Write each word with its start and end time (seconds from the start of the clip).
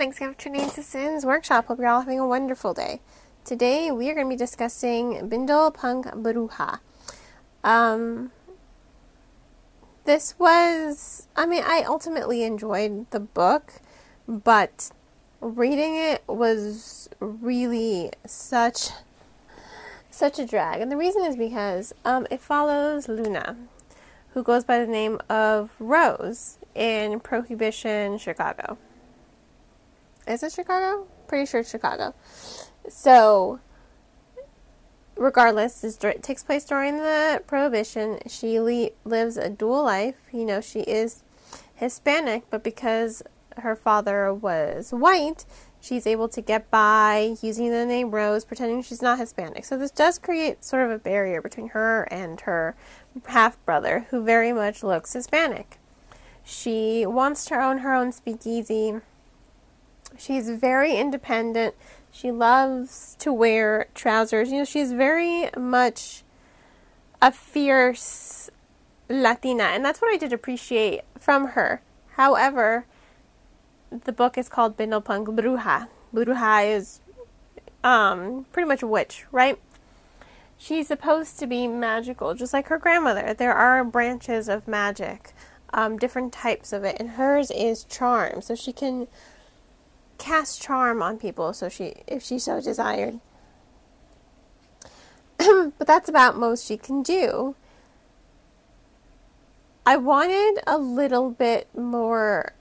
Thanks 0.00 0.16
again 0.16 0.32
for 0.32 0.40
tuning 0.40 0.62
in 0.62 0.70
to 0.70 0.82
Cyn's 0.82 1.26
Workshop. 1.26 1.66
Hope 1.66 1.78
you're 1.78 1.86
all 1.86 2.00
having 2.00 2.18
a 2.18 2.26
wonderful 2.26 2.72
day. 2.72 3.02
Today 3.44 3.90
we 3.90 4.08
are 4.08 4.14
going 4.14 4.28
to 4.28 4.30
be 4.30 4.34
discussing 4.34 5.28
Bindle 5.28 5.70
Punk 5.70 6.06
Bruja. 6.06 6.78
Um, 7.62 8.32
this 10.06 10.38
was, 10.38 11.28
I 11.36 11.44
mean, 11.44 11.62
I 11.66 11.84
ultimately 11.86 12.44
enjoyed 12.44 13.10
the 13.10 13.20
book, 13.20 13.74
but 14.26 14.90
reading 15.42 15.96
it 15.96 16.24
was 16.26 17.10
really 17.20 18.10
such 18.26 18.88
such 20.10 20.38
a 20.38 20.46
drag. 20.46 20.80
And 20.80 20.90
the 20.90 20.96
reason 20.96 21.24
is 21.24 21.36
because 21.36 21.92
um, 22.06 22.26
it 22.30 22.40
follows 22.40 23.06
Luna, 23.06 23.54
who 24.32 24.42
goes 24.42 24.64
by 24.64 24.78
the 24.78 24.90
name 24.90 25.20
of 25.28 25.72
Rose 25.78 26.56
in 26.74 27.20
Prohibition, 27.20 28.16
Chicago. 28.16 28.78
Is 30.30 30.44
it 30.44 30.52
Chicago? 30.52 31.08
Pretty 31.26 31.44
sure 31.44 31.60
it's 31.60 31.70
Chicago. 31.70 32.14
So, 32.88 33.58
regardless, 35.16 35.82
it 35.82 36.22
takes 36.22 36.44
place 36.44 36.64
during 36.64 36.98
the 36.98 37.42
Prohibition. 37.48 38.20
She 38.28 38.60
le- 38.60 38.90
lives 39.04 39.36
a 39.36 39.50
dual 39.50 39.82
life. 39.82 40.28
You 40.32 40.44
know, 40.44 40.60
she 40.60 40.80
is 40.80 41.24
Hispanic, 41.74 42.44
but 42.48 42.62
because 42.62 43.24
her 43.56 43.74
father 43.74 44.32
was 44.32 44.92
white, 44.92 45.44
she's 45.80 46.06
able 46.06 46.28
to 46.28 46.40
get 46.40 46.70
by 46.70 47.34
using 47.42 47.70
the 47.72 47.84
name 47.84 48.12
Rose, 48.12 48.44
pretending 48.44 48.82
she's 48.82 49.02
not 49.02 49.18
Hispanic. 49.18 49.64
So 49.64 49.76
this 49.76 49.90
does 49.90 50.16
create 50.16 50.64
sort 50.64 50.84
of 50.84 50.92
a 50.92 50.98
barrier 50.98 51.42
between 51.42 51.70
her 51.70 52.04
and 52.04 52.40
her 52.42 52.76
half 53.26 53.62
brother, 53.64 54.06
who 54.10 54.22
very 54.22 54.52
much 54.52 54.84
looks 54.84 55.12
Hispanic. 55.12 55.78
She 56.44 57.04
wants 57.04 57.44
to 57.46 57.60
own 57.60 57.78
her 57.78 57.92
own 57.92 58.12
speakeasy. 58.12 59.00
She's 60.20 60.50
very 60.50 60.96
independent. 60.96 61.74
She 62.12 62.30
loves 62.30 63.16
to 63.20 63.32
wear 63.32 63.86
trousers. 63.94 64.50
You 64.52 64.58
know, 64.58 64.64
she's 64.64 64.92
very 64.92 65.48
much 65.56 66.24
a 67.22 67.32
fierce 67.32 68.50
Latina, 69.08 69.64
and 69.64 69.82
that's 69.82 70.02
what 70.02 70.12
I 70.12 70.18
did 70.18 70.34
appreciate 70.34 71.00
from 71.18 71.48
her. 71.48 71.80
However, 72.16 72.84
the 73.90 74.12
book 74.12 74.36
is 74.36 74.50
called 74.50 74.76
Bindlepunk 74.76 75.26
Bruja. 75.28 75.88
Bruja 76.14 76.76
is 76.76 77.00
um, 77.82 78.44
pretty 78.52 78.68
much 78.68 78.82
a 78.82 78.86
witch, 78.86 79.24
right? 79.32 79.58
She's 80.58 80.88
supposed 80.88 81.38
to 81.38 81.46
be 81.46 81.66
magical, 81.66 82.34
just 82.34 82.52
like 82.52 82.68
her 82.68 82.76
grandmother. 82.76 83.32
There 83.32 83.54
are 83.54 83.82
branches 83.84 84.50
of 84.50 84.68
magic, 84.68 85.32
um, 85.72 85.96
different 85.96 86.34
types 86.34 86.74
of 86.74 86.84
it, 86.84 86.96
and 87.00 87.10
hers 87.10 87.50
is 87.50 87.84
charm. 87.84 88.42
So 88.42 88.54
she 88.54 88.74
can 88.74 89.08
cast 90.20 90.60
charm 90.60 91.02
on 91.02 91.18
people, 91.18 91.52
so 91.52 91.68
she, 91.68 91.94
if 92.06 92.22
she 92.22 92.38
so 92.38 92.60
desired. 92.60 93.18
but 95.38 95.86
that's 95.86 96.08
about 96.08 96.36
most 96.36 96.66
she 96.66 96.76
can 96.76 97.02
do. 97.02 97.56
I 99.86 99.96
wanted 99.96 100.60
a 100.66 100.78
little 100.78 101.30
bit 101.30 101.68
more 101.76 102.52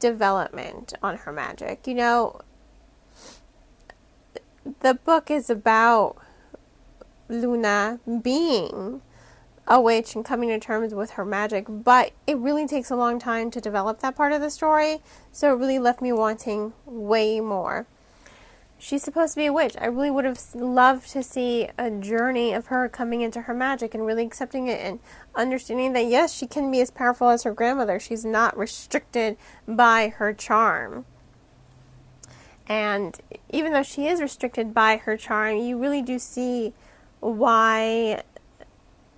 development 0.00 0.94
on 1.02 1.18
her 1.18 1.32
magic. 1.32 1.86
You 1.86 1.94
know, 1.94 2.40
the 4.80 4.94
book 4.94 5.30
is 5.30 5.50
about 5.50 6.16
Luna 7.28 8.00
being 8.22 9.02
a 9.68 9.78
witch 9.78 10.14
and 10.16 10.24
coming 10.24 10.48
to 10.48 10.58
terms 10.58 10.94
with 10.94 11.10
her 11.12 11.24
magic, 11.24 11.66
but 11.68 12.12
it 12.26 12.38
really 12.38 12.66
takes 12.66 12.90
a 12.90 12.96
long 12.96 13.18
time 13.18 13.50
to 13.50 13.60
develop 13.60 14.00
that 14.00 14.16
part 14.16 14.32
of 14.32 14.40
the 14.40 14.50
story, 14.50 15.00
so 15.30 15.52
it 15.52 15.58
really 15.58 15.78
left 15.78 16.00
me 16.00 16.10
wanting 16.10 16.72
way 16.86 17.38
more. 17.38 17.86
She's 18.78 19.02
supposed 19.02 19.34
to 19.34 19.40
be 19.40 19.46
a 19.46 19.52
witch. 19.52 19.74
I 19.78 19.86
really 19.86 20.10
would 20.10 20.24
have 20.24 20.40
loved 20.54 21.10
to 21.10 21.22
see 21.22 21.68
a 21.76 21.90
journey 21.90 22.54
of 22.54 22.66
her 22.66 22.88
coming 22.88 23.20
into 23.20 23.42
her 23.42 23.52
magic 23.52 23.92
and 23.92 24.06
really 24.06 24.24
accepting 24.24 24.68
it 24.68 24.80
and 24.80 25.00
understanding 25.34 25.92
that 25.92 26.06
yes, 26.06 26.32
she 26.32 26.46
can 26.46 26.70
be 26.70 26.80
as 26.80 26.90
powerful 26.90 27.28
as 27.28 27.42
her 27.42 27.52
grandmother. 27.52 27.98
She's 27.98 28.24
not 28.24 28.56
restricted 28.56 29.36
by 29.66 30.08
her 30.16 30.32
charm. 30.32 31.04
And 32.68 33.18
even 33.50 33.72
though 33.72 33.82
she 33.82 34.06
is 34.06 34.22
restricted 34.22 34.72
by 34.72 34.98
her 34.98 35.16
charm, 35.16 35.56
you 35.56 35.76
really 35.76 36.02
do 36.02 36.18
see 36.18 36.72
why 37.20 38.22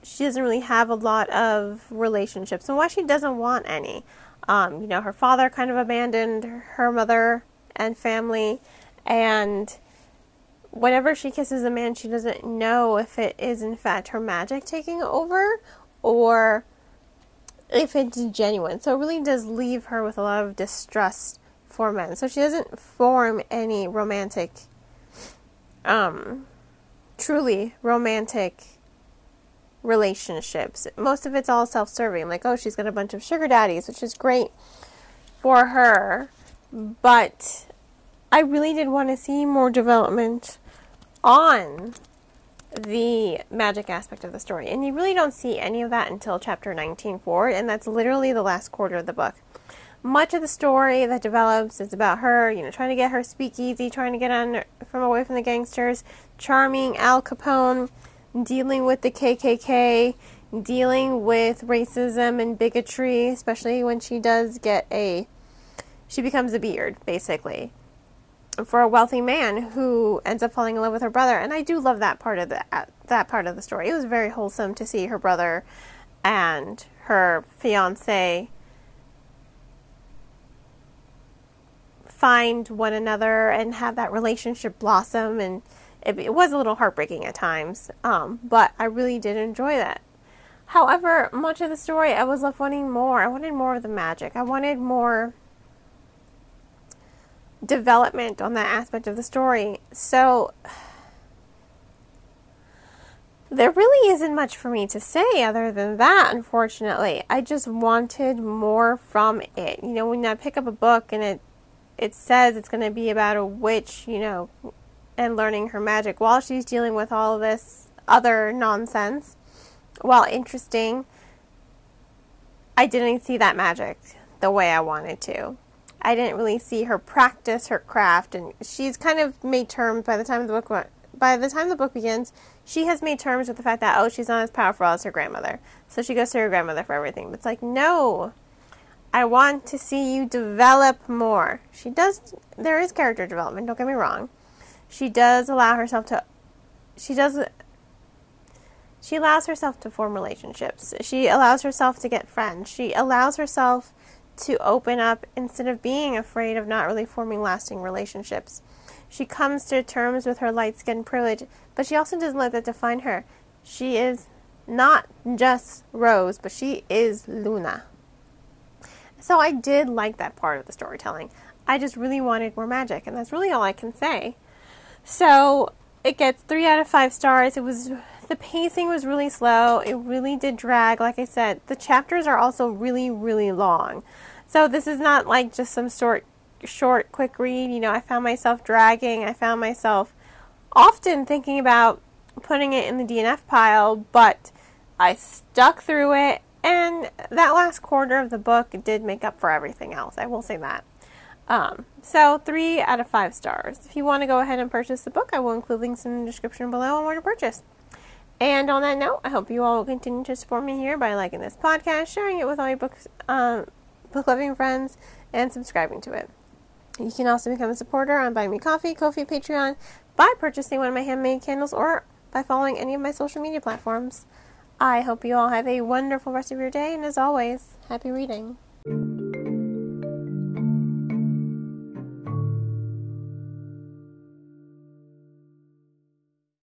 she 0.02 0.24
doesn't 0.24 0.42
really 0.42 0.60
have 0.60 0.90
a 0.90 0.94
lot 0.94 1.28
of 1.30 1.84
relationships 1.90 2.68
and 2.68 2.76
why 2.76 2.88
she 2.88 3.02
doesn't 3.02 3.36
want 3.36 3.66
any. 3.68 4.04
Um, 4.48 4.80
you 4.80 4.86
know, 4.86 5.00
her 5.00 5.12
father 5.12 5.50
kind 5.50 5.70
of 5.70 5.76
abandoned 5.76 6.44
her 6.44 6.90
mother 6.90 7.44
and 7.76 7.96
family, 7.96 8.60
and 9.06 9.76
whenever 10.70 11.14
she 11.14 11.30
kisses 11.30 11.64
a 11.64 11.70
man, 11.70 11.94
she 11.94 12.08
doesn't 12.08 12.44
know 12.44 12.96
if 12.96 13.18
it 13.18 13.34
is 13.38 13.62
in 13.62 13.76
fact 13.76 14.08
her 14.08 14.20
magic 14.20 14.64
taking 14.64 15.02
over 15.02 15.60
or 16.02 16.64
if 17.68 17.94
it's 17.94 18.22
genuine. 18.24 18.80
So 18.80 18.94
it 18.94 18.98
really 18.98 19.22
does 19.22 19.46
leave 19.46 19.86
her 19.86 20.02
with 20.02 20.18
a 20.18 20.22
lot 20.22 20.44
of 20.44 20.56
distrust 20.56 21.38
for 21.66 21.92
men. 21.92 22.16
So 22.16 22.26
she 22.26 22.40
doesn't 22.40 22.78
form 22.78 23.42
any 23.50 23.86
romantic, 23.86 24.50
um, 25.84 26.46
truly 27.18 27.74
romantic 27.82 28.79
relationships. 29.82 30.86
Most 30.96 31.26
of 31.26 31.34
it's 31.34 31.48
all 31.48 31.66
self 31.66 31.88
serving. 31.88 32.28
Like, 32.28 32.44
oh, 32.44 32.56
she's 32.56 32.76
got 32.76 32.86
a 32.86 32.92
bunch 32.92 33.14
of 33.14 33.22
sugar 33.22 33.48
daddies, 33.48 33.88
which 33.88 34.02
is 34.02 34.14
great 34.14 34.48
for 35.40 35.66
her. 35.66 36.30
But 36.72 37.66
I 38.30 38.40
really 38.40 38.72
did 38.72 38.88
want 38.88 39.08
to 39.08 39.16
see 39.16 39.44
more 39.44 39.70
development 39.70 40.58
on 41.24 41.94
the 42.72 43.40
magic 43.50 43.90
aspect 43.90 44.24
of 44.24 44.32
the 44.32 44.38
story. 44.38 44.68
And 44.68 44.84
you 44.84 44.92
really 44.92 45.14
don't 45.14 45.34
see 45.34 45.58
any 45.58 45.82
of 45.82 45.90
that 45.90 46.10
until 46.10 46.38
chapter 46.38 46.72
19 46.72 47.18
forward, 47.18 47.50
and 47.50 47.68
that's 47.68 47.86
literally 47.86 48.32
the 48.32 48.42
last 48.42 48.70
quarter 48.70 48.96
of 48.96 49.06
the 49.06 49.12
book. 49.12 49.34
Much 50.02 50.32
of 50.32 50.40
the 50.40 50.48
story 50.48 51.04
that 51.04 51.20
develops 51.20 51.80
is 51.80 51.92
about 51.92 52.20
her, 52.20 52.50
you 52.50 52.62
know, 52.62 52.70
trying 52.70 52.88
to 52.88 52.96
get 52.96 53.10
her 53.10 53.22
speakeasy, 53.22 53.90
trying 53.90 54.12
to 54.12 54.18
get 54.18 54.30
on 54.30 54.62
from 54.86 55.02
away 55.02 55.24
from 55.24 55.34
the 55.34 55.42
gangsters, 55.42 56.04
charming 56.38 56.96
Al 56.96 57.20
Capone, 57.20 57.90
dealing 58.42 58.84
with 58.84 59.02
the 59.02 59.10
KKK, 59.10 60.14
dealing 60.62 61.24
with 61.24 61.62
racism 61.62 62.40
and 62.40 62.58
bigotry, 62.58 63.28
especially 63.28 63.84
when 63.84 64.00
she 64.00 64.18
does 64.18 64.58
get 64.58 64.86
a 64.90 65.26
she 66.08 66.22
becomes 66.22 66.52
a 66.52 66.58
beard 66.58 66.96
basically 67.06 67.72
for 68.64 68.80
a 68.80 68.88
wealthy 68.88 69.20
man 69.20 69.70
who 69.70 70.20
ends 70.24 70.42
up 70.42 70.52
falling 70.52 70.74
in 70.76 70.82
love 70.82 70.92
with 70.92 71.02
her 71.02 71.10
brother. 71.10 71.38
And 71.38 71.52
I 71.52 71.62
do 71.62 71.78
love 71.78 72.00
that 72.00 72.18
part 72.18 72.38
of 72.38 72.48
the 72.48 72.64
uh, 72.72 72.86
that 73.06 73.28
part 73.28 73.46
of 73.46 73.56
the 73.56 73.62
story. 73.62 73.88
It 73.88 73.94
was 73.94 74.04
very 74.04 74.30
wholesome 74.30 74.74
to 74.74 74.86
see 74.86 75.06
her 75.06 75.18
brother 75.18 75.64
and 76.24 76.84
her 77.04 77.44
fiance 77.58 78.50
find 82.06 82.68
one 82.68 82.92
another 82.92 83.48
and 83.48 83.74
have 83.74 83.96
that 83.96 84.12
relationship 84.12 84.78
blossom 84.78 85.40
and 85.40 85.62
it, 86.02 86.18
it 86.18 86.34
was 86.34 86.52
a 86.52 86.56
little 86.56 86.76
heartbreaking 86.76 87.24
at 87.24 87.34
times 87.34 87.90
um, 88.04 88.40
but 88.42 88.72
i 88.78 88.84
really 88.84 89.18
did 89.18 89.36
enjoy 89.36 89.76
that 89.76 90.00
however 90.66 91.28
much 91.32 91.60
of 91.60 91.70
the 91.70 91.76
story 91.76 92.12
i 92.12 92.24
was 92.24 92.42
left 92.42 92.58
wanting 92.58 92.90
more 92.90 93.22
i 93.22 93.26
wanted 93.26 93.52
more 93.52 93.76
of 93.76 93.82
the 93.82 93.88
magic 93.88 94.34
i 94.34 94.42
wanted 94.42 94.78
more 94.78 95.34
development 97.64 98.40
on 98.40 98.54
that 98.54 98.66
aspect 98.66 99.06
of 99.06 99.16
the 99.16 99.22
story. 99.22 99.80
So 99.92 100.52
there 103.50 103.70
really 103.70 104.12
isn't 104.12 104.34
much 104.34 104.56
for 104.56 104.70
me 104.70 104.86
to 104.86 105.00
say 105.00 105.42
other 105.42 105.72
than 105.72 105.96
that, 105.96 106.30
unfortunately. 106.34 107.22
I 107.28 107.40
just 107.40 107.66
wanted 107.66 108.38
more 108.38 108.96
from 108.96 109.42
it. 109.56 109.82
You 109.82 109.90
know, 109.90 110.08
when 110.08 110.24
I 110.24 110.34
pick 110.34 110.56
up 110.56 110.66
a 110.66 110.72
book 110.72 111.12
and 111.12 111.22
it 111.22 111.40
it 111.98 112.14
says 112.14 112.56
it's 112.56 112.68
going 112.70 112.82
to 112.82 112.90
be 112.90 113.10
about 113.10 113.36
a 113.36 113.44
witch, 113.44 114.04
you 114.08 114.18
know, 114.18 114.48
and 115.20 115.36
learning 115.36 115.68
her 115.68 115.80
magic 115.80 116.18
while 116.18 116.40
she's 116.40 116.64
dealing 116.64 116.94
with 116.94 117.12
all 117.12 117.38
this 117.38 117.88
other 118.08 118.54
nonsense. 118.54 119.36
While 120.00 120.24
interesting, 120.24 121.04
I 122.74 122.86
didn't 122.86 123.22
see 123.22 123.36
that 123.36 123.54
magic 123.54 123.98
the 124.40 124.50
way 124.50 124.70
I 124.70 124.80
wanted 124.80 125.20
to. 125.22 125.58
I 126.00 126.14
didn't 126.14 126.38
really 126.38 126.58
see 126.58 126.84
her 126.84 126.96
practice 126.96 127.68
her 127.68 127.80
craft, 127.80 128.34
and 128.34 128.54
she's 128.62 128.96
kind 128.96 129.20
of 129.20 129.44
made 129.44 129.68
terms 129.68 130.06
by 130.06 130.16
the 130.16 130.24
time 130.24 130.46
the 130.46 130.58
book 130.58 130.88
by 131.18 131.36
the 131.36 131.50
time 131.50 131.68
the 131.68 131.76
book 131.76 131.92
begins. 131.92 132.32
She 132.64 132.86
has 132.86 133.02
made 133.02 133.18
terms 133.18 133.48
with 133.48 133.58
the 133.58 133.62
fact 133.62 133.82
that 133.82 133.98
oh, 133.98 134.08
she's 134.08 134.28
not 134.28 134.42
as 134.42 134.50
powerful 134.50 134.86
as 134.86 135.04
her 135.04 135.10
grandmother, 135.10 135.60
so 135.86 136.00
she 136.00 136.14
goes 136.14 136.30
to 136.30 136.38
her 136.38 136.48
grandmother 136.48 136.82
for 136.82 136.94
everything. 136.94 137.26
But 137.26 137.40
it's 137.40 137.44
like 137.44 137.62
no, 137.62 138.32
I 139.12 139.26
want 139.26 139.66
to 139.66 139.76
see 139.76 140.14
you 140.14 140.24
develop 140.24 141.06
more. 141.10 141.60
She 141.72 141.90
does. 141.90 142.34
There 142.56 142.80
is 142.80 142.90
character 142.90 143.26
development. 143.26 143.66
Don't 143.66 143.76
get 143.76 143.86
me 143.86 143.92
wrong. 143.92 144.30
She 144.90 145.08
does 145.08 145.48
allow 145.48 145.76
herself 145.76 146.04
to. 146.06 146.24
She 146.98 147.14
does. 147.14 147.38
She 149.00 149.16
allows 149.16 149.46
herself 149.46 149.80
to 149.80 149.90
form 149.90 150.12
relationships. 150.12 150.92
She 151.00 151.28
allows 151.28 151.62
herself 151.62 151.98
to 152.00 152.08
get 152.08 152.28
friends. 152.28 152.68
She 152.68 152.92
allows 152.92 153.36
herself 153.36 153.94
to 154.38 154.58
open 154.58 154.98
up 154.98 155.26
instead 155.36 155.68
of 155.68 155.80
being 155.80 156.16
afraid 156.16 156.56
of 156.56 156.66
not 156.66 156.86
really 156.86 157.06
forming 157.06 157.40
lasting 157.40 157.80
relationships. 157.80 158.62
She 159.08 159.24
comes 159.24 159.64
to 159.66 159.82
terms 159.82 160.26
with 160.26 160.38
her 160.38 160.52
light 160.52 160.78
skinned 160.78 161.06
privilege, 161.06 161.44
but 161.74 161.86
she 161.86 161.96
also 161.96 162.18
doesn't 162.18 162.38
let 162.38 162.52
that 162.52 162.64
define 162.64 163.00
her. 163.00 163.24
She 163.62 163.96
is 163.96 164.26
not 164.66 165.06
just 165.36 165.84
Rose, 165.92 166.38
but 166.38 166.52
she 166.52 166.84
is 166.88 167.26
Luna. 167.28 167.84
So 169.20 169.38
I 169.38 169.52
did 169.52 169.88
like 169.88 170.16
that 170.16 170.36
part 170.36 170.58
of 170.58 170.66
the 170.66 170.72
storytelling. 170.72 171.30
I 171.66 171.78
just 171.78 171.96
really 171.96 172.20
wanted 172.20 172.56
more 172.56 172.66
magic, 172.66 173.06
and 173.06 173.16
that's 173.16 173.32
really 173.32 173.50
all 173.50 173.62
I 173.62 173.72
can 173.72 173.94
say. 173.94 174.36
So 175.04 175.72
it 176.04 176.16
gets 176.16 176.42
three 176.42 176.66
out 176.66 176.78
of 176.78 176.88
five 176.88 177.12
stars. 177.12 177.56
It 177.56 177.64
was 177.64 177.90
the 178.28 178.36
pacing 178.36 178.88
was 178.88 179.04
really 179.04 179.28
slow. 179.28 179.80
It 179.80 179.94
really 179.94 180.36
did 180.36 180.56
drag. 180.56 181.00
Like 181.00 181.18
I 181.18 181.24
said, 181.24 181.60
the 181.66 181.76
chapters 181.76 182.26
are 182.26 182.38
also 182.38 182.68
really, 182.68 183.10
really 183.10 183.50
long. 183.50 184.04
So 184.46 184.68
this 184.68 184.86
is 184.86 185.00
not 185.00 185.26
like 185.26 185.52
just 185.52 185.72
some 185.72 185.90
short, 185.90 186.24
short, 186.64 187.10
quick 187.12 187.38
read. 187.38 187.70
You 187.70 187.80
know, 187.80 187.90
I 187.90 188.00
found 188.00 188.24
myself 188.24 188.62
dragging. 188.62 189.24
I 189.24 189.32
found 189.32 189.60
myself 189.60 190.12
often 190.72 191.26
thinking 191.26 191.58
about 191.58 192.00
putting 192.42 192.72
it 192.72 192.86
in 192.86 192.98
the 192.98 193.04
DNF 193.04 193.46
pile, 193.46 193.96
but 193.96 194.52
I 194.98 195.14
stuck 195.14 195.82
through 195.82 196.14
it, 196.14 196.42
and 196.62 197.10
that 197.30 197.50
last 197.50 197.80
quarter 197.80 198.18
of 198.18 198.30
the 198.30 198.38
book 198.38 198.74
did 198.84 199.02
make 199.02 199.24
up 199.24 199.40
for 199.40 199.50
everything 199.50 199.92
else. 199.92 200.14
I 200.18 200.26
will 200.26 200.42
say 200.42 200.56
that. 200.58 200.84
Um, 201.50 201.84
so, 202.00 202.38
three 202.38 202.80
out 202.80 203.00
of 203.00 203.08
five 203.08 203.34
stars. 203.34 203.80
If 203.84 203.96
you 203.96 204.04
want 204.04 204.22
to 204.22 204.28
go 204.28 204.38
ahead 204.38 204.60
and 204.60 204.70
purchase 204.70 205.02
the 205.02 205.10
book, 205.10 205.30
I 205.32 205.40
will 205.40 205.52
include 205.52 205.80
links 205.80 206.06
in 206.06 206.20
the 206.20 206.24
description 206.24 206.70
below 206.70 206.98
on 206.98 207.04
where 207.04 207.16
to 207.16 207.20
purchase. 207.20 207.64
And 208.40 208.70
on 208.70 208.82
that 208.82 208.96
note, 208.96 209.20
I 209.24 209.30
hope 209.30 209.50
you 209.50 209.64
all 209.64 209.78
will 209.78 209.84
continue 209.84 210.22
to 210.24 210.36
support 210.36 210.62
me 210.62 210.78
here 210.78 210.96
by 210.96 211.12
liking 211.14 211.40
this 211.40 211.56
podcast, 211.56 212.06
sharing 212.06 212.38
it 212.38 212.46
with 212.46 212.60
all 212.60 212.68
your 212.68 212.76
books, 212.76 213.08
um, 213.28 213.66
book 214.12 214.28
loving 214.28 214.54
friends, 214.54 214.96
and 215.32 215.52
subscribing 215.52 216.00
to 216.02 216.12
it. 216.12 216.30
You 217.00 217.10
can 217.10 217.26
also 217.26 217.50
become 217.50 217.70
a 217.70 217.74
supporter 217.74 218.16
on 218.16 218.32
Buy 218.32 218.46
Me 218.46 218.58
Coffee, 218.58 218.94
Ko-fi, 218.94 219.24
Patreon 219.24 219.74
by 220.14 220.32
purchasing 220.38 220.78
one 220.78 220.88
of 220.88 220.94
my 220.94 221.02
handmade 221.02 221.42
candles 221.42 221.72
or 221.72 222.04
by 222.30 222.44
following 222.44 222.78
any 222.78 222.94
of 222.94 223.00
my 223.00 223.10
social 223.10 223.42
media 223.42 223.60
platforms. 223.60 224.24
I 224.78 225.00
hope 225.00 225.24
you 225.24 225.34
all 225.34 225.48
have 225.48 225.66
a 225.66 225.80
wonderful 225.80 226.32
rest 226.32 226.52
of 226.52 226.60
your 226.60 226.70
day, 226.70 226.94
and 226.94 227.04
as 227.04 227.18
always, 227.18 227.76
happy 227.88 228.12
reading. 228.12 228.56